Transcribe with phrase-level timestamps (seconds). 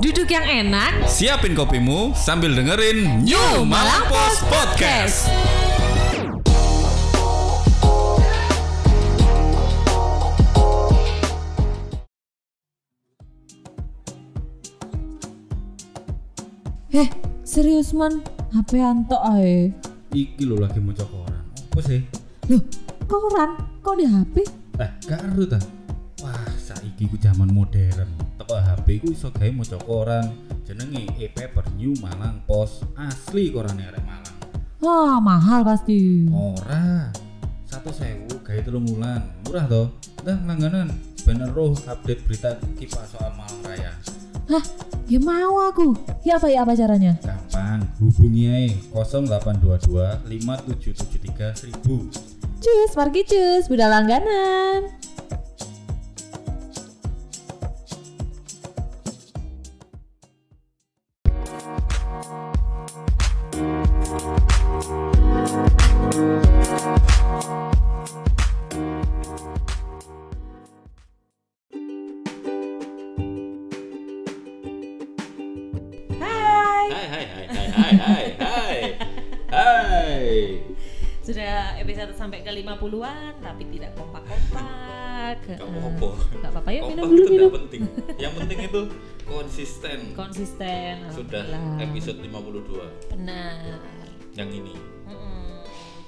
[0.00, 5.28] Duduk yang enak, Siapin kopimu sambil dengerin New Malang Post Podcast.
[16.88, 17.08] Heh,
[17.44, 18.24] serius man,
[18.56, 19.68] HP antok ae.
[20.16, 21.44] Iki lo lagi mau koran.
[21.44, 22.00] Apa sih?
[22.48, 22.64] Loh,
[23.04, 24.48] koran kok di HP?
[24.80, 25.60] Eh, karo ta.
[26.24, 28.29] Wah, saiki ku zaman modern.
[28.50, 30.26] Teko HP ku iso gawe maca koran.
[30.66, 32.82] Jenenge e-paper New Malang Post.
[32.98, 34.34] Asli korane arek Malang.
[34.82, 36.26] Wah, mahal pasti.
[36.34, 37.14] Ora.
[37.62, 39.22] Satu sewu gawe telung wulan.
[39.46, 39.94] Murah toh.
[40.26, 40.90] Dah langganan.
[41.22, 43.94] Bener roh update berita kipas soal Malang Raya.
[44.50, 44.64] Hah,
[45.06, 45.94] ya mau aku.
[46.26, 47.22] Ya apa ya apa caranya?
[47.22, 52.58] Gampang, hubungi ae 0822 5773 1000.
[52.58, 54.90] Cus, pergi cus, beda langganan.
[77.10, 77.26] Hai.
[77.26, 78.76] Hai hai hai hai hai
[79.50, 80.22] hai.
[81.26, 85.42] Sudah episode sampai ke 50-an tapi tidak kompak-kompak.
[85.58, 85.90] Kamu Heeh.
[85.90, 86.10] apa?
[86.38, 87.50] Nggak apa-apa ya minum dulu minum.
[87.50, 87.82] penting.
[88.14, 88.80] Yang penting itu
[89.26, 89.98] konsisten.
[90.14, 91.10] Konsisten.
[91.10, 91.50] Sudah
[91.82, 92.78] episode 52
[93.10, 93.82] Benar.
[94.38, 94.78] yang ini.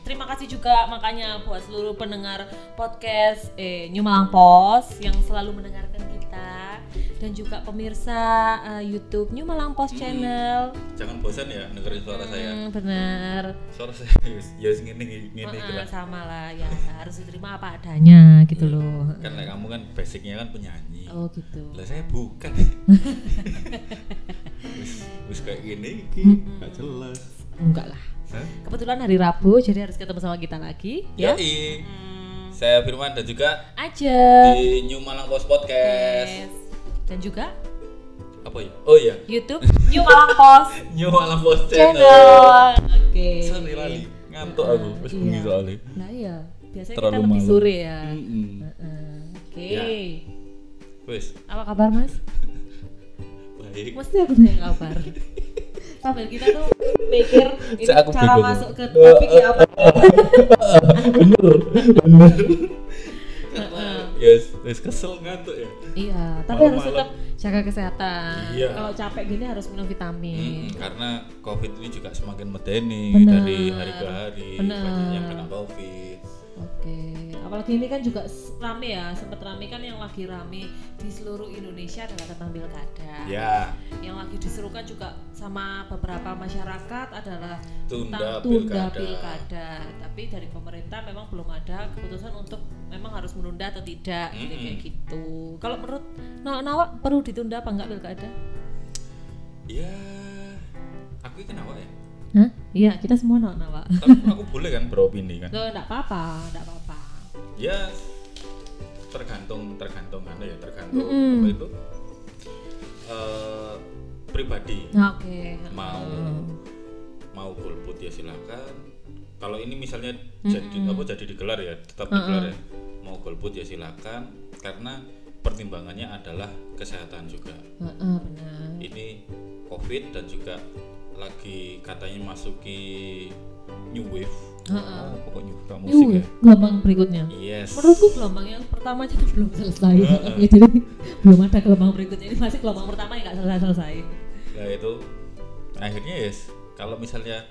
[0.03, 5.92] Terima kasih juga makanya buat seluruh pendengar podcast eh, New Malang Post yang selalu mendengarkan
[7.23, 8.19] dan juga pemirsa
[8.67, 10.01] eh, YouTube New Malang Post Mm.
[10.03, 10.61] Channel.
[10.99, 12.51] Jangan bosan ya dengerin suara saya.
[12.51, 13.43] Hmm, benar.
[13.71, 14.11] Suara saya
[14.63, 15.87] ya gini Heeh, gitu lah.
[15.87, 16.67] sama lah ya
[16.99, 19.15] harus diterima apa adanya gitu loh.
[19.23, 21.07] Kan like, kamu kan basicnya kan penyanyi.
[21.15, 21.63] Oh gitu.
[21.79, 22.51] Lah saya bukan.
[24.83, 27.23] wis wis kayak gini iki nggak jelas.
[27.55, 28.03] Enggak lah.
[28.35, 28.47] Hah?
[28.67, 31.39] Kebetulan hari Rabu jadi harus ketemu sama kita lagi ya.
[31.39, 31.87] Yoi.
[31.87, 34.19] Hmm, Saya Firman dan juga aja.
[34.59, 36.51] di New Malang Post Podcast.
[36.51, 36.62] Yes.
[37.13, 37.53] Dan juga
[38.43, 38.73] Apa ya?
[38.83, 41.95] Oh iya, YouTube New Malang Post New Malang Post Channel.
[41.95, 42.73] Channel.
[43.05, 43.29] Oke.
[43.45, 44.89] Sorry lali, ngantuk aku.
[44.99, 45.43] Wis bengi Iya.
[45.45, 45.77] soalnya.
[45.93, 46.35] Nah iya,
[46.67, 47.47] biasanya Terlalu kita lebih malam.
[47.47, 47.99] sore ya.
[48.11, 48.49] Mm-mm.
[48.59, 49.15] Heeh.
[49.39, 49.67] Oke.
[49.69, 49.85] Ya.
[51.05, 52.13] Wis, Apa kabar Mas?
[53.63, 53.93] baik.
[53.95, 54.95] Mesti aku tanya kabar.
[56.03, 56.67] Sambil kita tuh
[57.07, 58.43] mikir ini Saya cara bingung.
[58.43, 59.63] masuk ke topik ya apa?
[61.13, 61.47] bener,
[61.95, 62.33] bener.
[64.23, 65.71] Yes, wis kesel ngantuk ya.
[65.99, 67.11] Iya, tapi harus tetap
[67.43, 68.55] jaga kesehatan.
[68.55, 68.71] Iya.
[68.71, 70.71] Kalau capek gini harus minum vitamin.
[70.71, 71.09] Mm, karena
[71.43, 73.43] COVID ini juga semakin medeni Bener.
[73.43, 74.51] dari hari ke hari.
[74.63, 74.79] Bener.
[74.79, 76.19] Banyak yang kena COVID.
[76.63, 77.03] Oke,
[77.53, 78.25] apalagi ini kan juga
[78.65, 83.29] rame ya, sempat rame kan yang lagi rame di seluruh Indonesia adalah tentang pilkada.
[83.29, 88.97] Ya, Yang lagi diserukan juga sama beberapa masyarakat adalah Tunda tentang tunda pilkada.
[88.97, 89.69] pilkada.
[90.01, 94.65] Tapi dari pemerintah memang belum ada keputusan untuk memang harus menunda atau tidak, jadi Mm-mm.
[94.65, 95.25] kayak gitu.
[95.61, 96.05] Kalau menurut
[96.41, 98.29] Nawak perlu ditunda apa enggak pilkada?
[99.69, 99.93] ya.
[101.21, 101.89] Aku kenapa ya?
[102.33, 102.49] Hah?
[102.73, 103.93] Iya, kita semua Nawak.
[103.93, 105.53] Tapi aku boleh kan beropini kan?
[105.53, 106.72] Loh, enggak apa-apa, enggak apa-apa.
[107.63, 107.79] Ya
[109.09, 111.39] tergantung tergantung anda ya tergantung Mm-mm.
[111.39, 111.67] apa itu
[113.07, 113.75] eh,
[114.27, 115.61] pribadi Oke.
[115.71, 116.59] mau Hmm.
[117.33, 118.73] mau golput ya silakan
[119.39, 120.13] kalau ini misalnya
[120.43, 122.55] jadi apa jadi digelar ya tetap digelar ya
[123.01, 125.01] mau golput ya silakan karena
[125.41, 128.79] pertimbangannya adalah kesehatan juga Heeh, benar.
[128.79, 129.27] ini
[129.67, 130.55] covid dan juga
[131.23, 132.81] lagi katanya masuki
[133.95, 134.35] new wave
[134.67, 135.03] Heeh.
[135.31, 137.25] oh, new wave tak musik Yuh, ya gelombang berikutnya.
[137.35, 139.95] yes Menurutku gelombang yang pertama aja belum selesai.
[139.99, 140.35] Heeh.
[140.39, 140.67] Ya, jadi
[141.23, 142.27] belum ada gelombang berikutnya.
[142.31, 143.95] Ini masih gelombang pertama yang nggak selesai-selesai.
[144.59, 144.93] Nah itu
[145.79, 146.39] akhirnya yes
[146.79, 147.43] kalau misalnya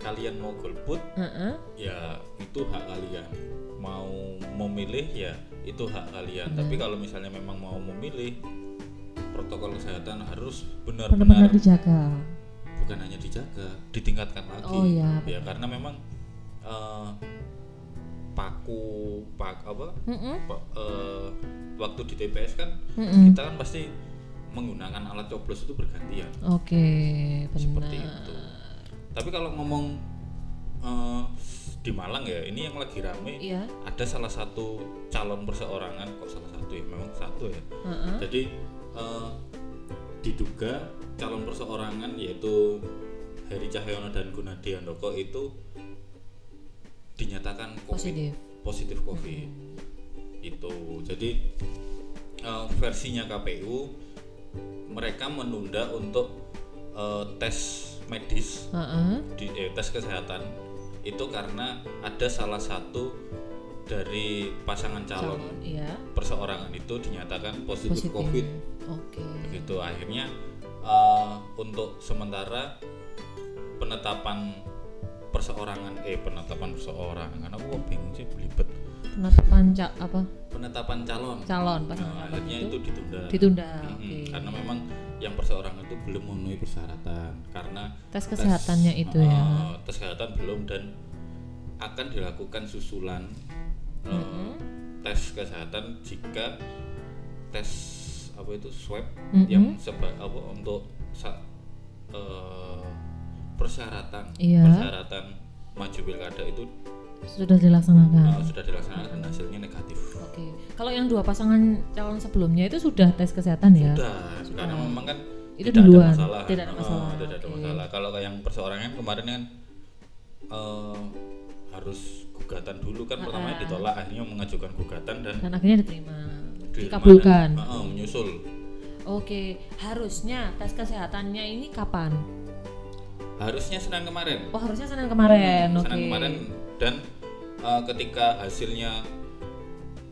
[0.00, 1.52] kalian mau golput Heeh.
[1.76, 3.28] ya itu hak kalian
[3.76, 4.08] mau
[4.56, 8.36] memilih ya itu hak kalian tapi kalau misalnya memang mau memilih
[9.36, 12.12] protokol kesehatan harus benar-benar dijaga.
[12.90, 15.94] Bukan hanya dijaga ditingkatkan lagi Oh, iya, ya karena memang
[16.60, 17.08] eh,
[18.34, 18.82] paku
[19.38, 19.94] pak apa
[20.42, 21.28] pa- eh,
[21.78, 22.66] waktu di TPS kan
[22.98, 23.30] Heeh.
[23.30, 23.86] kita kan pasti
[24.50, 26.82] menggunakan alat coblos itu bergantian Oke,
[27.54, 28.10] seperti benar.
[28.18, 28.34] itu.
[29.14, 29.94] Tapi kalau ngomong
[30.82, 31.22] eh,
[31.80, 33.70] di Malang ya, ini yang lagi rame Iya.
[33.86, 37.62] ada salah satu calon perseorangan kok salah satu ya, memang satu ya.
[37.86, 38.18] Heeh.
[38.18, 38.42] Jadi
[38.98, 39.30] eh,
[40.20, 40.90] diduga
[41.20, 42.80] calon perseorangan yaitu
[43.52, 45.52] Heri Cahyono dan Gunadi Handoko itu
[47.20, 48.32] dinyatakan COVID, Positif.
[48.64, 49.48] positif COVID.
[50.40, 51.04] Itu.
[51.04, 51.30] Jadi
[52.40, 53.92] eh, versinya KPU
[54.88, 56.56] mereka menunda untuk
[56.96, 57.56] eh, tes
[58.08, 59.20] medis Heeh.
[59.36, 60.40] di eh, tes kesehatan
[61.04, 63.12] itu karena ada salah satu
[63.84, 65.90] dari pasangan calon, Calon, iya.
[66.14, 68.14] perseorangan itu dinyatakan positif, Positif.
[68.14, 68.46] COVID
[68.86, 69.24] Oke.
[69.50, 70.30] begitu akhirnya
[70.80, 72.76] eh, untuk sementara
[73.76, 74.54] penetapan
[75.30, 78.66] perseorangan eh penetapan perseorangan aku kok bingung sih belibet
[79.10, 80.20] Penetapan ca apa?
[80.50, 83.70] penetapan calon Calon Nah, pasangan akhirnya itu itu ditunda ditunda.
[83.80, 83.96] Mm-mm.
[83.96, 84.18] Oke.
[84.28, 84.78] karena memang
[85.18, 89.30] yang perseorangan itu belum memenuhi persyaratan karena Tes kesehatannya itu ya.
[89.32, 90.82] eh, tes kesehatan belum dan
[91.78, 93.30] akan dilakukan susulan
[94.02, 94.50] eh, Mm-mm.
[95.00, 96.58] tes kesehatan jika
[97.50, 97.68] tes
[98.40, 99.46] apa itu swab Mm-mm.
[99.46, 101.44] yang seba apa untuk sa-
[102.08, 102.82] eh,
[103.54, 104.64] persyaratan Iya.
[104.64, 105.24] persyaratan
[105.72, 106.64] maju pilkada itu
[107.22, 108.24] Sudah dilaksanakan.
[108.32, 109.98] eh, sudah dilaksanakan dan hasilnya negatif.
[110.18, 110.40] Oke.
[110.72, 111.60] Kalau yang dua pasangan
[111.90, 113.92] calon sebelumnya itu sudah tes kesehatan ya?
[113.92, 115.18] Sudah, karena memang kan
[115.54, 116.42] Itu tidak duluan, ada masalah.
[116.48, 117.86] tidak ada Eh, masalah, tidak ada masalah.
[117.86, 119.42] Kalau yang perseorangan kemarin kan
[120.50, 121.00] eh,
[121.70, 122.00] harus
[122.32, 123.62] gugatan dulu kan pertamanya Ah.
[123.62, 126.16] ditolak akhirnya mengajukan gugatan dan Dan akhirnya diterima.
[126.86, 127.48] Dikabulkan.
[127.58, 128.28] eh, eh, menyusul
[129.08, 129.58] Oke.
[129.80, 132.14] Harusnya tes kesehatannya ini kapan?
[133.40, 134.52] harusnya Senin kemarin.
[134.52, 135.72] Oh harusnya Senin kemarin.
[135.72, 135.88] Oke.
[135.88, 136.34] Senin kemarin
[136.76, 136.94] dan
[137.64, 139.00] eh, ketika hasilnya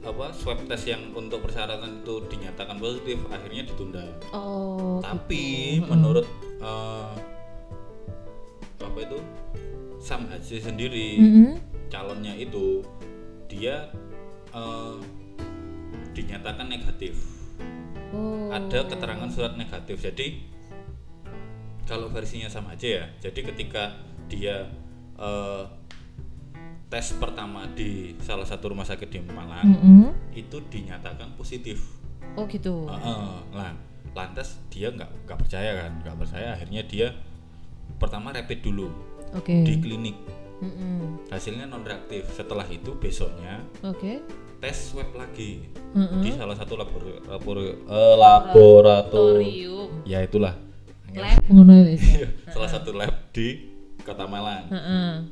[0.00, 4.04] apa swab test yang untuk persyaratan itu dinyatakan positif akhirnya ditunda.
[4.32, 5.04] Oh.
[5.04, 5.92] Tapi gitu.
[5.92, 6.24] menurut
[6.64, 7.12] eh,
[8.80, 9.18] apa itu
[10.00, 11.50] Sam Haji sendiri Mm-mm.
[11.92, 12.80] calonnya itu
[13.44, 13.92] dia
[14.56, 14.94] eh,
[16.18, 17.14] dinyatakan negatif.
[18.10, 18.50] Oh.
[18.50, 20.02] Ada keterangan surat negatif.
[20.02, 20.42] Jadi
[21.86, 23.04] kalau versinya sama aja ya.
[23.22, 23.94] Jadi ketika
[24.26, 24.66] dia
[25.14, 25.64] eh,
[26.88, 30.32] tes pertama di salah satu rumah sakit di Malang Mm-mm.
[30.32, 31.84] itu dinyatakan positif.
[32.34, 32.88] Oh gitu.
[32.88, 33.44] Heeh.
[33.52, 33.72] Nah,
[34.16, 36.48] lantas dia nggak nggak percaya kan, nggak percaya.
[36.56, 37.12] Akhirnya dia
[38.00, 38.88] pertama rapid dulu
[39.36, 39.64] Oke.
[39.64, 40.16] di klinik,
[40.58, 41.30] Mm-mm.
[41.30, 42.26] hasilnya non reaktif.
[42.32, 44.18] Setelah itu besoknya Oke.
[44.58, 46.18] tes swab lagi Mm-mm.
[46.20, 50.02] di salah satu labor, labor, eh, laboratorium.
[50.02, 50.54] Ya itulah.
[51.14, 52.28] Lab ya.
[52.54, 53.70] salah satu lab di
[54.02, 54.66] Kota Malang.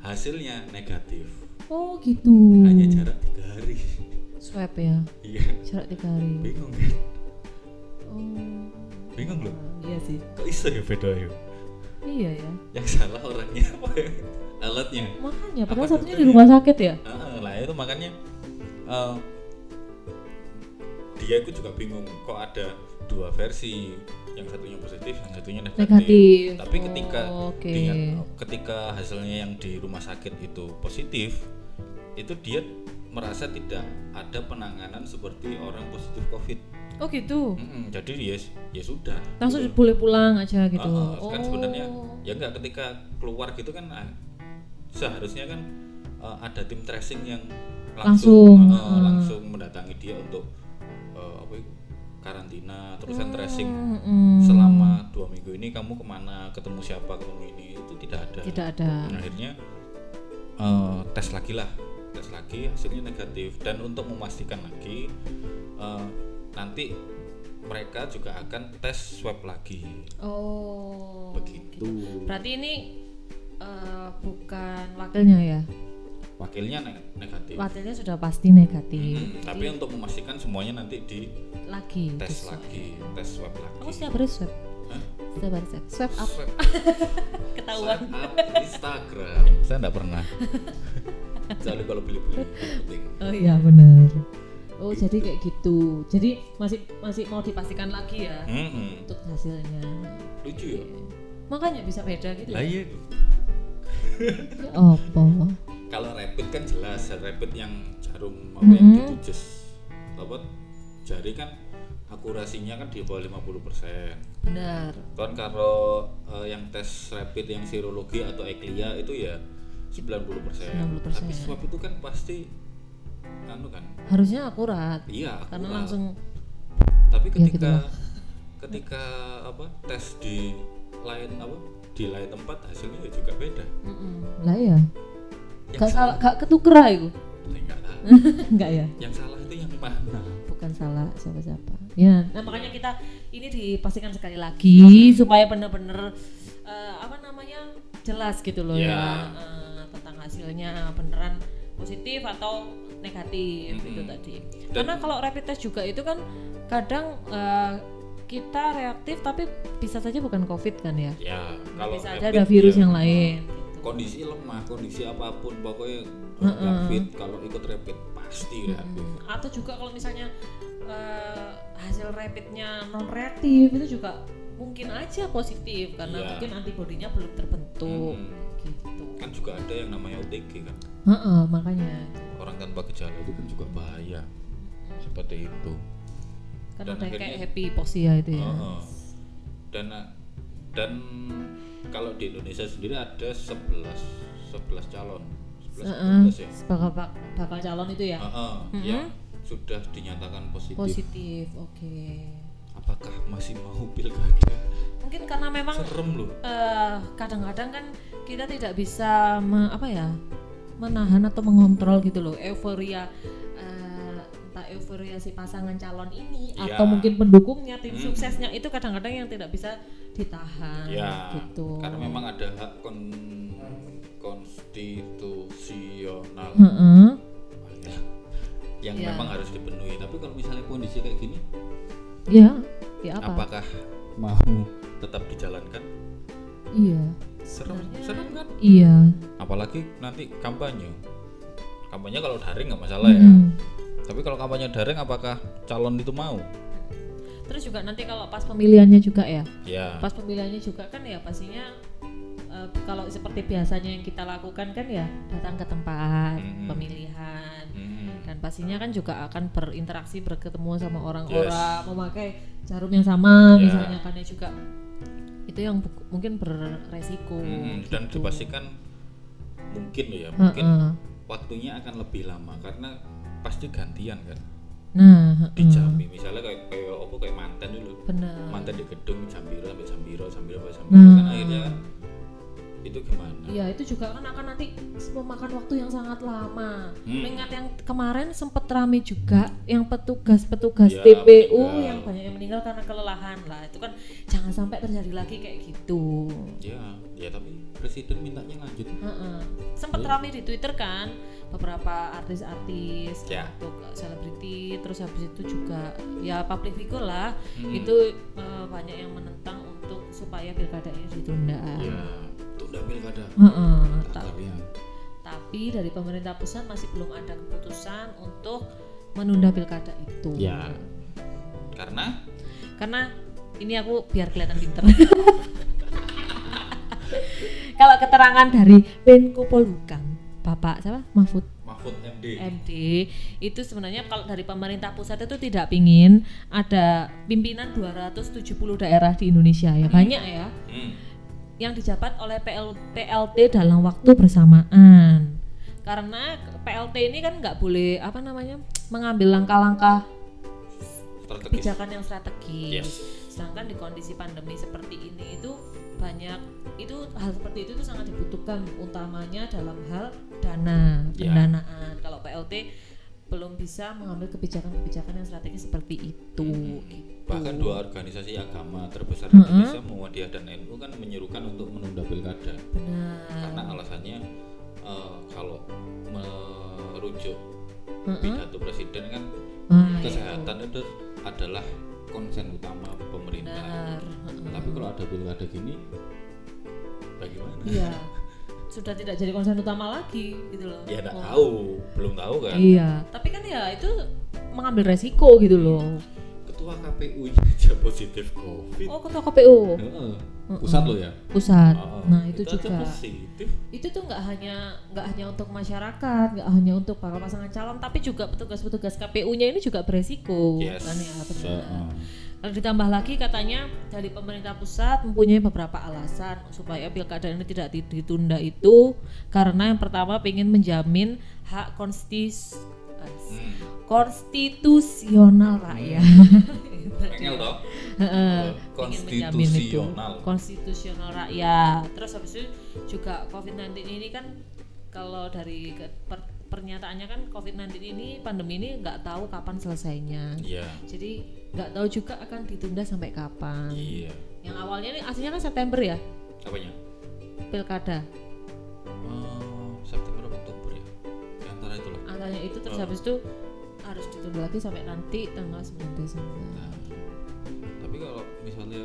[0.00, 1.26] Hasilnya negatif.
[1.67, 2.62] Oh gitu.
[2.62, 3.76] Hanya jarak tiga hari.
[4.38, 5.02] swab ya.
[5.20, 6.31] Iya, Jarak tiga hari.
[6.40, 6.93] bingung kan?
[8.06, 8.62] Oh.
[9.12, 9.56] Bingung loh.
[9.82, 10.19] Iya sih.
[10.38, 11.29] Kok iso ya beda ya?
[12.06, 12.50] Iya ya.
[12.72, 14.08] Yang salah orangnya apa ya?
[14.66, 15.04] Alatnya.
[15.18, 16.94] Makanya padahal satunya di rumah sakit ya.
[17.02, 18.08] Ah, lah itu makanya
[18.84, 19.14] eh,
[21.16, 22.76] dia itu juga bingung kok ada
[23.06, 23.94] dua versi
[24.34, 26.46] yang satunya positif yang satunya negatif, Negatif.
[26.60, 27.64] tapi ketika Oh, oke.
[27.64, 31.40] dia- ketika hasilnya yang di rumah sakit itu positif
[32.14, 32.60] itu dia
[33.08, 33.80] merasa tidak
[34.12, 36.60] ada penanganan seperti orang positif covid
[36.96, 37.52] Oh gitu.
[37.54, 38.36] Mm-mm, jadi ya
[38.72, 39.72] ya sudah Langsung gitu.
[39.74, 40.80] boleh pulang aja gitu.
[40.82, 42.16] Ah, ah, kan sebenarnya Oh.
[42.22, 42.84] ya enggak ketika
[43.16, 44.08] keluar gitu kan ah,
[44.96, 45.60] seharusnya kan
[46.25, 47.44] eh, ada tim tracing yang
[47.96, 49.00] Langsung, langsung ah.
[49.00, 50.44] langsung mendatangi dia untuk
[51.16, 51.72] eh, apa itu,
[52.20, 54.44] karantina terus kan tracing Mm-mm.
[54.44, 58.66] selama dua minggu ini kamu ke mana ketemu siapa ketemu ini itu tidak ada Tidak
[58.76, 58.93] ada.
[59.08, 59.50] Dan akhirnya
[60.60, 61.70] eh, tes lagi lah
[62.12, 65.08] tes lagi hasilnya negatif dan untuk memastikan lagi
[65.81, 66.04] eh,
[66.52, 66.93] nanti
[67.64, 71.32] mereka juga akan tes swab lagi Oh.
[71.32, 71.88] begitu
[72.29, 72.72] Berarti ini
[73.58, 75.60] eh, bukan wakilnya ya.
[76.36, 79.17] wakilnya ne- negatif Wakilnya sudah pasti negatif.
[79.17, 81.32] Hmm, tapi untuk memastikan semuanya nanti di
[81.65, 82.13] Lagi.
[82.15, 82.60] tes swab.
[82.60, 84.53] lagi tes swab lagi Aku setiap hari swab.
[84.86, 85.03] Hah?
[85.32, 85.84] Setiap hari swab.
[85.86, 86.29] Swab up.
[86.29, 86.48] swab
[87.56, 87.98] Ketahuan.
[87.98, 90.25] swab up Instagram saya enggak pernah
[91.48, 94.10] kecuali kalau beli-beli Oh iya benar.
[94.77, 96.05] Oh jadi kayak gitu.
[96.06, 99.01] Jadi masih masih mau dipastikan lagi ya Mm-mm.
[99.01, 99.81] untuk hasilnya.
[100.44, 100.84] lucu ya
[101.48, 102.53] Makanya bisa beda gitu.
[102.53, 102.84] lah ya.
[102.84, 102.93] iya
[104.19, 105.23] Ya apa?
[105.87, 108.96] kalau rapid kan jelas rapid yang jarum apa yang Mhm.
[109.06, 109.41] ditujes
[110.17, 110.43] apa
[111.03, 111.53] jari kan
[112.06, 114.94] akurasinya kan di bawah 50% Benar.
[115.15, 119.37] kan kalau eh, yang tes rapid yang serologi atau eklia itu ya
[119.89, 120.67] 90%.
[120.67, 121.23] 90%.
[121.23, 122.46] Tapi swab itu kan pasti
[123.46, 123.82] anu kan.
[124.06, 125.03] Harusnya akurat.
[125.06, 125.79] Iya, Karena akurat.
[125.79, 126.03] langsung
[127.06, 127.85] tapi Ya, ketika gitulah.
[128.58, 129.03] ketika
[129.46, 130.56] apa tes di
[130.99, 131.55] lain apa
[131.96, 133.65] di lain tempat hasilnya ya juga beda.
[133.82, 134.15] Mm-mm.
[134.44, 134.79] lah ya.
[135.67, 137.08] Yang Gak salah, gak ketuker itu.
[137.43, 138.00] Saya nggak tahu.
[138.53, 138.86] Enggak ya.
[138.98, 140.20] yang salah itu yang mana?
[140.46, 141.72] Bukan salah siapa-siapa.
[141.96, 142.91] Ya, nah makanya kita
[143.31, 144.76] ini dipastikan sekali lagi
[145.12, 146.12] supaya benar-benar
[146.62, 147.72] eh, apa namanya
[148.03, 148.93] jelas gitu loh Ya.
[148.93, 151.41] ya eh, tentang hasilnya beneran
[151.74, 152.69] positif atau
[153.00, 154.12] negatif itu Mm-mm.
[154.12, 154.34] tadi.
[154.69, 156.20] Dan- Karena kalau rapid test juga itu kan
[156.69, 157.72] kadang eh,
[158.26, 159.46] kita reaktif tapi
[159.78, 161.14] bisa saja bukan covid kan ya?
[161.16, 163.54] Ya kalau bisa aja rapid ada virus ya yang lain gitu.
[163.80, 166.02] kondisi lemah kondisi apa pun pokoknya
[166.36, 169.06] nggak fit kalau ikut rapid pasti reaktif.
[169.06, 170.26] Hmm, atau juga kalau misalnya
[170.84, 176.28] eh, hasil rapidnya non reaktif itu juga mungkin aja positif karena Iya.
[176.32, 178.34] mungkin antibodinya belum terbentuk Hmm.
[178.60, 179.04] gitu.
[179.16, 180.76] Kan juga ada yang namanya OTG kan?
[181.06, 181.94] Heeh, makanya.
[182.36, 184.20] Orang tanpa gejala itu kan juga bahaya.
[184.98, 185.72] Seperti itu
[186.76, 188.78] kan Dan ada yang kayak akhirnya- happy posia itu ya Heeh.
[189.70, 189.86] dan
[190.70, 190.90] dan
[191.86, 194.00] kalau di Indonesia sendiri ada 11
[194.46, 195.22] 11 calon
[195.72, 196.90] 11 Heeh, 12 ya bakal
[197.34, 198.54] bakal calon itu ya Heeh,
[198.84, 199.08] yang
[199.42, 200.76] sudah dinyatakan positif.
[200.76, 201.96] positif oke
[202.76, 204.52] Apakah masih mau pilkada?
[205.00, 206.28] mungkin karena memang Serem loh.
[206.38, 207.84] eh, kadang-kadang kan
[208.22, 210.06] kita tidak bisa me- apa ya
[210.76, 213.08] menahan atau mengontrol gitu loh euforia
[214.56, 216.81] entah euforia si pasangan calon ini Iya.
[216.81, 218.08] atau mungkin pendukungnya tim Hmm.
[218.08, 219.77] suksesnya itu kadang-kadang yang tidak bisa
[220.17, 222.96] ditahan Ya, gitu karena memang ada hak kon
[224.17, 227.08] konstitusional Heeh.
[228.81, 229.13] yang Ya.
[229.13, 230.01] memang harus dipenuhi.
[230.01, 231.36] Tapi kalau misalnya kondisi kayak gini,
[232.32, 232.56] ya
[233.05, 233.65] ya apa apakah
[234.17, 234.41] mau
[235.05, 235.84] tetap dijalankan?
[236.72, 237.05] iya
[237.44, 238.48] Serem, serem kan?
[238.56, 240.89] iya Apalagi nanti kampanye.
[241.93, 243.31] Kampanye kalau daring nggak masalah ya.
[244.06, 246.39] Tapi kalau kampanye daring, apakah calon itu mau?
[247.46, 250.03] terus juga nanti kalau pas pemilihannya juga ya Ya.
[250.03, 251.63] pas pemilihannya juga kan ya pastinya
[252.51, 256.67] eh, kalau seperti biasanya yang kita lakukan kan ya datang ke tempat Mm-mm.
[256.67, 258.19] pemilihan Hmm.
[258.27, 261.55] dan pastinya kan juga akan berinteraksi berketemu sama orang-orang
[261.86, 262.29] memakai
[262.67, 263.63] jarum yang sama Ya.
[263.63, 264.48] misalnya kan ya juga
[265.46, 265.79] itu yang
[266.10, 268.19] mungkin beresiko Hmm, dan gitu.
[268.19, 268.75] dipastikan
[269.70, 270.91] mungkin loh ya mungkin Heeh.
[271.31, 272.98] waktunya akan lebih lama karena
[273.46, 274.38] pasti gantian kan
[274.93, 279.62] nah di Jambi misalnya kayak kayak apa kayak mantan dulu benar mantan di gedung Jambiro
[279.62, 281.15] sampai Jambiro Jambiro sampai Jambiro Nah.
[281.15, 281.74] kan akhirnya kan
[282.82, 284.74] itu gimana Iya itu juga kan akan nanti
[285.08, 286.94] memakan waktu yang sangat lama.
[286.96, 287.19] Hmm.
[287.19, 291.82] Mengingat yang kemarin sempat rame juga yang petugas-petugas Ya, TPU meninggal.
[291.84, 293.62] yang banyak yang meninggal karena kelelahan lah.
[293.65, 293.91] Itu kan
[294.24, 296.31] jangan sampai terjadi lagi kayak gitu.
[296.60, 296.79] ya
[297.17, 299.38] ya tapi presiden mintanya lanjut Heeh.
[299.74, 300.08] Sempat Iya.
[300.08, 301.10] rame di Twitter kan
[301.48, 303.46] beberapa artis-artis Ya.
[303.56, 307.70] untuk selebriti terus habis itu juga ya public figure lah Hmm.
[307.72, 307.94] itu
[308.34, 311.60] eh, banyak yang menentang untuk supaya pilkada ini ditunda.
[311.79, 311.96] ya
[312.56, 313.79] tunda pilkada Heeh.
[314.10, 314.53] Ta- tagarnya
[315.22, 318.67] tapi dari pemerintah pusat masih belum ada keputusan untuk
[319.12, 320.34] menunda pilkada itu.
[320.36, 320.70] ya
[321.72, 322.22] karena
[322.76, 323.08] Karena
[323.56, 324.84] ini aku biar kelihatan pinter.
[327.74, 329.95] Kalau keterangan dari Menko Polhukam,
[330.56, 331.05] Bapak siapa?
[331.13, 331.44] Mahfud.
[331.69, 332.70] Mahfud MD MD
[333.44, 339.69] itu sebenarnya kalau dari pemerintah pusat itu tidak pingin ada pimpinan 270 daerah di Indonesia
[339.77, 339.86] ya.
[339.93, 340.48] Banyak ya.
[340.72, 340.93] Hmm.
[341.56, 345.41] yang dijabat oleh PL, PLT dalam waktu bersamaan.
[345.84, 348.60] Karena PLT ini kan nggak boleh apa namanya
[348.93, 350.05] mengambil langkah-langkah
[351.27, 352.72] kebijakan yang strategis.
[352.84, 352.93] Yes.
[353.36, 355.53] sedangkan di kondisi pandemi seperti ini itu
[355.96, 356.41] banyak
[356.76, 361.29] itu hal seperti itu tuh sangat dibutuhkan utamanya dalam hal dana Ya.
[361.29, 362.70] pendanaan kalau PLT
[363.26, 367.26] belum bisa mengambil kebijakan-kebijakan yang strategis seperti itu gitu.
[367.26, 372.55] bahkan dua organisasi agama terbesar di Indonesia Muhammadiyah dan NU kan menyerukan untuk menunda pilkada
[372.70, 374.17] benar karena alasannya
[374.81, 375.58] eh, kalau
[376.06, 377.34] merujuk
[378.06, 378.20] Mm-mm.
[378.20, 379.24] pidato presiden kan
[379.67, 380.79] Ah, kesehatan itu
[381.26, 381.67] adalah
[382.08, 384.01] konsen utama pemerintah benar
[384.53, 385.75] tapi kalau ada pilkada gini
[387.17, 387.63] bagaimana?
[387.65, 387.91] Iya
[388.75, 390.82] sudah tidak jadi konsen utama lagi gitu loh.
[390.84, 391.22] Ya nggak Oh.
[391.22, 391.48] tahu
[391.94, 392.56] belum tahu kan.
[392.56, 393.89] Iya tapi kan ya itu
[394.53, 395.84] mengambil resiko gitu loh
[396.67, 398.87] ketua KPU aja positif covid.
[398.91, 400.13] Oh ketua KPU Heeh.
[400.58, 401.11] pusat lo ya?
[401.31, 401.75] Pusat.
[401.79, 402.82] Oh, nah itu, aja juga.
[402.82, 403.46] positif.
[403.70, 408.03] Itu tuh nggak hanya nggak hanya untuk masyarakat nggak hanya untuk para pasangan calon tapi
[408.03, 410.58] juga petugas-petugas KPU-nya ini juga beresiko.
[410.58, 410.82] Yes.
[410.82, 411.63] Kan ya benar.
[412.37, 417.87] Kalau ditambah lagi katanya dari pemerintah pusat mempunyai beberapa alasan supaya pilkada ini tidak di-
[417.87, 418.91] ditunda itu.
[419.31, 422.58] Karena yang pertama ingin menjamin hak konstis
[423.06, 423.55] Hmm.
[423.87, 426.03] konstitusional rakyat.
[427.19, 427.56] Toh
[428.77, 430.13] Oh, ingin menjamin itu konstitusional.
[430.20, 431.82] konstitusional rakyat.
[431.91, 432.44] Terus habis itu
[432.87, 434.25] juga COVID-19 ini kan
[434.89, 440.37] kalau dari ke- per- pernyataannya kan COVID-19 ini pandemi ini nggak tahu kapan selesainya.
[440.39, 443.70] iya Jadi nggak tahu juga akan ditunda sampai kapan.
[443.70, 445.99] iya Yang awalnya ini aslinya kan September ya
[446.41, 446.70] apanya
[447.46, 447.99] pilkada.
[448.87, 450.82] Eh, September Oktober ya
[451.35, 452.81] di antara itu lah Antaranya itu terus Oh.
[452.81, 453.15] habis itu
[453.82, 456.43] harus ditunda lagi sampai nanti tanggal 9 Desember.
[456.53, 456.70] Nah,
[458.46, 458.82] misalnya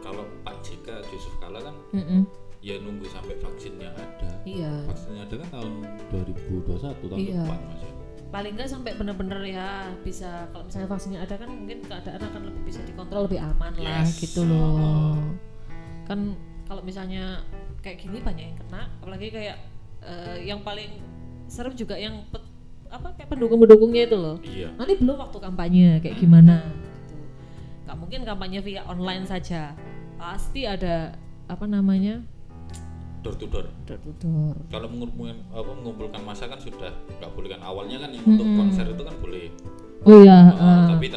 [0.00, 2.24] kalau Pak JK Yusuf Kala kan Mm-mm.
[2.60, 4.72] ya nunggu sampai vaksinnya ada Iya.
[4.86, 5.72] vaksinnya ada kan tahun
[6.10, 6.64] 2021
[7.02, 7.36] tahun Iya.
[7.38, 7.92] depan mas ya
[8.30, 9.68] Paling nggak sampai bener-bener ya
[10.00, 14.00] bisa kalau misalnya vaksinnya ada kan mungkin keadaan akan lebih bisa dikontrol lebih aman lah
[14.00, 14.16] Yes.
[14.16, 15.18] gitu loh.
[16.06, 17.42] Kan kalau misalnya
[17.80, 19.58] kayak gini banyak yang kena, apalagi kayak
[20.00, 21.02] eh, yang paling
[21.44, 22.46] serem juga yang pet-
[22.86, 24.38] apa kayak pendukung-pendukungnya itu loh.
[24.40, 26.62] iya Nanti belum waktu kampanye kayak gimana.
[27.90, 29.74] Nggak mungkin kampanye via online saja.
[30.14, 31.10] Pasti ada
[31.50, 32.22] apa namanya?
[33.20, 34.56] door to door door to door.
[34.72, 36.88] kalau mengumpulkan apa mengumpulkan masa kan sudah
[37.20, 39.52] nggak boleh kan awalnya kan yang untuk konser itu kan boleh
[40.08, 40.86] Oh iya, Uh, ah.
[40.96, 41.12] tapi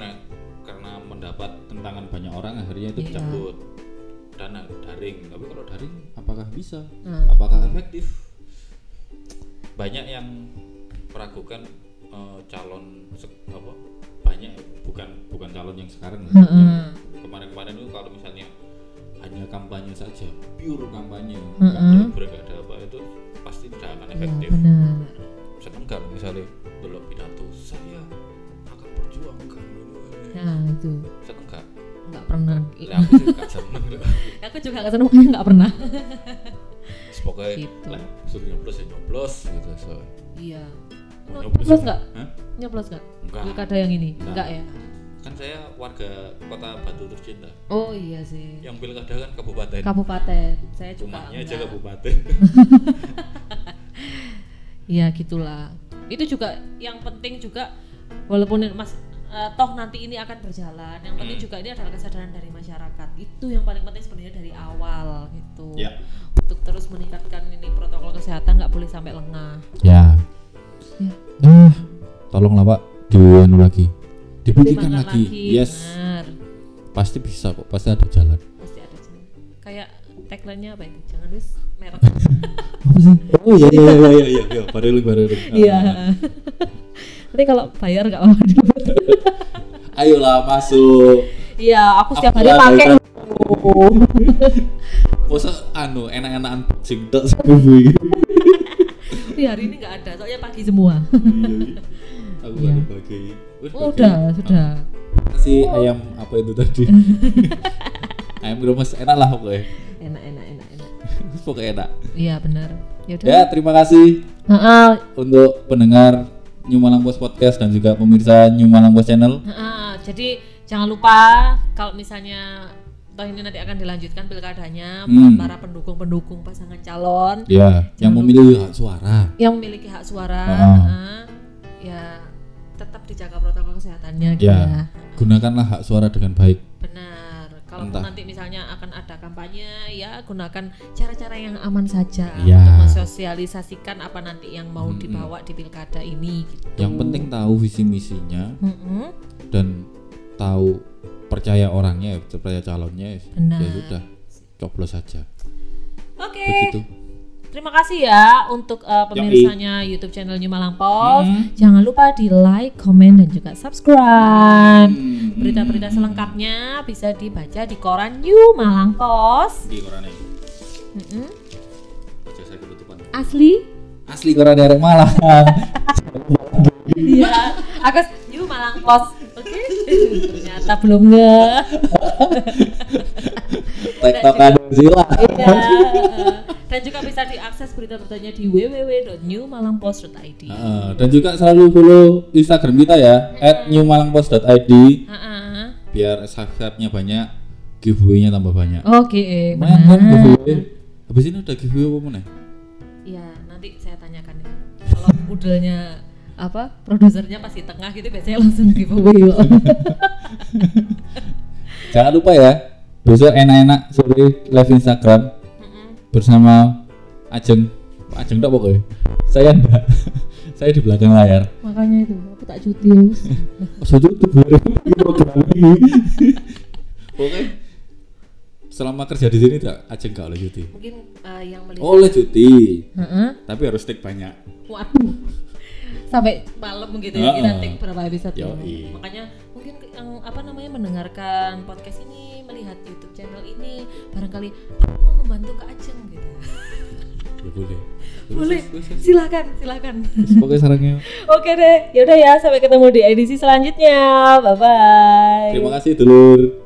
[0.67, 3.07] karena mendapat tentangan banyak orang akhirnya itu Iya.
[3.07, 3.55] dicabut
[4.35, 4.51] dan
[4.83, 8.03] daring tapi kalau daring apakah bisa Nah, apakah efektif
[9.79, 10.27] banyak yang
[11.15, 11.63] meragukan
[12.11, 13.07] uh, calon
[13.47, 13.71] apa
[15.73, 16.31] calon yang sekarang ya.
[16.37, 16.83] Heeh.
[17.17, 18.45] Yang kemarin-kemarin itu kalau misalnya
[19.23, 20.27] hanya kampanye saja
[20.59, 22.05] pure kampanye ada Heeh.
[22.13, 22.99] break nggak ada apa itu
[23.41, 24.95] pasti tidak akan iya, efektif benar.
[25.63, 26.43] seneng kan misalnya
[26.83, 28.01] dulu pidato saya
[28.69, 29.63] akan perjuangkan
[30.33, 30.91] Nah, itu
[31.23, 31.65] seneng gak?
[32.09, 32.57] nggak pernah.
[32.83, 33.83] Lah aku sih gak seneng
[34.49, 35.69] aku juga nggak seneng makanya nggak pernah.
[37.23, 37.87] Pokoknya Gitu.
[37.87, 39.95] lah suruh nyoblos ya nyoblos gitu so.
[40.35, 40.63] Iya.
[41.31, 41.99] Nyoblos nggak?
[42.19, 42.27] Hah?
[42.59, 43.03] Nyoblos nggak?
[43.23, 43.43] Enggak.
[43.47, 44.09] Pilkada yang ini?
[44.19, 44.27] Enggak.
[44.27, 44.61] Enggak ya?
[45.23, 47.47] Kan saya warga kota Batu Tercinta.
[47.71, 48.59] Oh iya sih.
[48.59, 49.79] Yang pilkada kan kabupaten.
[49.81, 50.53] Kabupaten.
[50.75, 52.15] Saya juga Rumahnya aja kabupaten.
[54.83, 55.71] Iya gitulah.
[56.11, 57.71] Itu juga yang penting juga
[58.27, 58.91] walaupun mas
[59.31, 60.99] eh, toh nanti ini akan berjalan.
[60.99, 61.45] Yang penting Hmm.
[61.47, 63.09] juga ini adalah kesadaran dari masyarakat.
[63.15, 65.71] Itu yang paling penting sebenarnya dari awal gitu.
[65.79, 66.03] Ya.
[66.35, 69.55] Untuk terus meningkatkan ini protokol kesehatan nggak boleh sampai lengah.
[69.79, 70.19] Ya.
[70.99, 71.11] Ya.
[71.39, 71.71] Nah,
[72.27, 73.87] tolonglah Pak dianu lagi.
[74.43, 75.23] Dibuktikan Dimakan lagi.
[75.55, 75.71] Yes.
[75.87, 76.25] Benar.
[76.91, 78.37] Pasti bisa kok, pasti ada jalan.
[78.59, 79.23] Pasti ada jalan.
[79.63, 79.87] Kayak
[80.27, 80.99] tagline-nya apa itu?
[81.09, 81.47] Jangan wis
[81.79, 81.99] merek.
[82.83, 83.15] Apa sih?
[83.47, 84.63] Oh iya iya iya iya iya, iya.
[84.67, 85.23] baru baru.
[85.55, 85.77] Iya.
[87.31, 88.71] Nanti kalau bayar nggak apa-apa dulu.
[90.03, 91.23] Ayolah masuk.
[91.55, 92.87] Iya, aku setiap Aku hari pakai.
[92.91, 92.99] kan.
[95.31, 97.57] Masa anu enak-enakan boxing tok sebuah
[99.33, 100.99] Tapi hari ini nggak ada, soalnya pagi semua.
[101.09, 101.81] Iya.
[102.43, 102.71] Aku Iya.
[102.75, 103.21] baru bagi.
[103.71, 104.67] Oh, udah, sudah.
[105.37, 106.83] Si ayam apa itu tadi?
[108.43, 109.63] ayam geromes enak lah pokoknya.
[110.01, 110.89] Enak, enak, enak, enak.
[111.45, 111.89] pokoknya enak.
[112.13, 112.69] Iya benar.
[113.03, 113.25] Ya udah.
[113.25, 116.27] Ya, terima kasih Heeh, untuk pendengar
[116.65, 119.39] New Malang Post Podcast dan juga pemirsa New Malang Post Channel.
[119.41, 119.91] heeh.
[120.03, 120.27] Jadi
[120.65, 121.17] jangan lupa
[121.71, 122.67] kalau misalnya
[123.13, 125.37] toh ini nanti akan dilanjutkan pilkadanya buat Hmm.
[125.37, 129.29] para pendukung-pendukung pasangan calon Ya, yang memiliki hak suara.
[129.37, 131.19] yang memiliki hak suara, heeh,
[131.85, 132.03] ya
[132.73, 134.57] tetap dijaga protokol kesehatannya gitu Ya.
[134.65, 134.81] ya.
[135.15, 136.57] Gunakanlah hak suara dengan baik.
[136.81, 137.31] Benar.
[137.65, 139.65] Kalau nanti misalnya akan ada kampanye,
[139.97, 142.61] ya gunakan cara-cara yang aman saja Ya.
[142.61, 145.01] untuk mensosialisasikan apa nanti yang mau Mm-mm.
[145.01, 146.45] dibawa di pilkada ini.
[146.45, 146.69] Gitu.
[146.77, 149.09] Yang penting tahu visi misinya Mm-mm.
[149.49, 149.89] dan
[150.37, 150.85] tahu
[151.33, 153.17] percaya orangnya, percaya calonnya.
[153.33, 153.57] Benar.
[153.57, 154.03] Ya sudah,
[154.61, 155.25] coblos saja.
[156.21, 156.45] Oke.
[156.45, 156.79] Begitu.
[157.53, 161.29] Terima kasih ya untuk uh, pemirsanya YouTube channel New Malang Post.
[161.29, 161.43] Mm.
[161.53, 164.89] Jangan lupa di like, komen, dan juga subscribe.
[164.89, 165.37] Hmm.
[165.37, 169.69] Berita-berita selengkapnya bisa dibaca di koran New Malang Post.
[169.69, 170.25] Di koran ini.
[170.97, 171.29] Mm-mm.
[172.25, 172.97] Aja saya ketutupan.
[173.13, 173.61] Asli?
[174.09, 175.13] Asli koran dari Malang.
[176.97, 177.53] Iya,
[177.85, 179.13] Agus New Malang Post.
[179.37, 179.61] Oke.
[180.25, 181.37] Ternyata belum nge.
[184.01, 185.05] Tektokan sila.
[185.21, 185.53] Iya.
[186.73, 190.41] Dan juga bisa diakses berita-beritanya di www.newmalangpost.id.
[190.49, 193.29] Heeh, dan juga selalu follow Instagram kita ya
[193.69, 194.71] @newmalangpost.id
[195.05, 195.65] Heeh.
[195.93, 197.29] biar subscribe-nya banyak,
[197.77, 198.81] giveaway-nya tambah banyak.
[198.89, 200.17] Oke, Lumayan kan benar.
[200.25, 200.55] giveaway?
[201.13, 202.21] Habis ini ada giveaway apa mana?
[203.05, 204.49] Iya, nanti saya tanyakan ya.
[204.97, 205.77] Kalau udelnya
[206.33, 209.37] apa produsernya pasti tengah gitu biasanya langsung giveaway loh.
[211.93, 215.42] Jangan lupa ya, besok enak-enak sore live Instagram.
[216.13, 216.85] Bersama
[217.33, 217.65] Ajeng.
[218.13, 218.79] Pak Ajeng tak pokoknya.
[219.33, 219.83] Saya enggak.
[220.61, 221.49] Saya di belakang layar.
[221.65, 222.87] Makanya itu aku tak cuti.
[222.93, 223.01] ya.
[223.81, 224.57] Oh, itu baru
[225.01, 225.73] program ini.
[227.17, 227.63] Pokoknya
[228.73, 230.63] selama kerja di sini tak Ajeng gak oleh cuti.
[230.73, 232.49] Mungkin eh, yang melihat Oleh cuti,
[232.97, 233.29] Heeh.
[233.45, 234.33] tapi harus stick banyak.
[234.65, 235.13] Waduh.
[236.09, 238.49] Sampai malam gitu ya kita take berapa episode ya.
[238.49, 238.97] Yoi.
[238.97, 244.49] Makanya mungkin yang apa namanya mendengarkan podcast ini, melihat YouTube channel ini, barangkali
[244.83, 246.29] aku mau membantu Kak Ajeng gitu.
[247.43, 247.79] Ya boleh.
[248.23, 248.61] Boleh.
[249.03, 249.95] Silakan, silakan.
[250.39, 250.95] Pokoknya sarangnya.
[251.35, 254.39] Oke deh, yaudah ya sampai ketemu di edisi selanjutnya.
[254.39, 255.51] Bye bye.
[255.51, 256.62] Terima kasih dulur.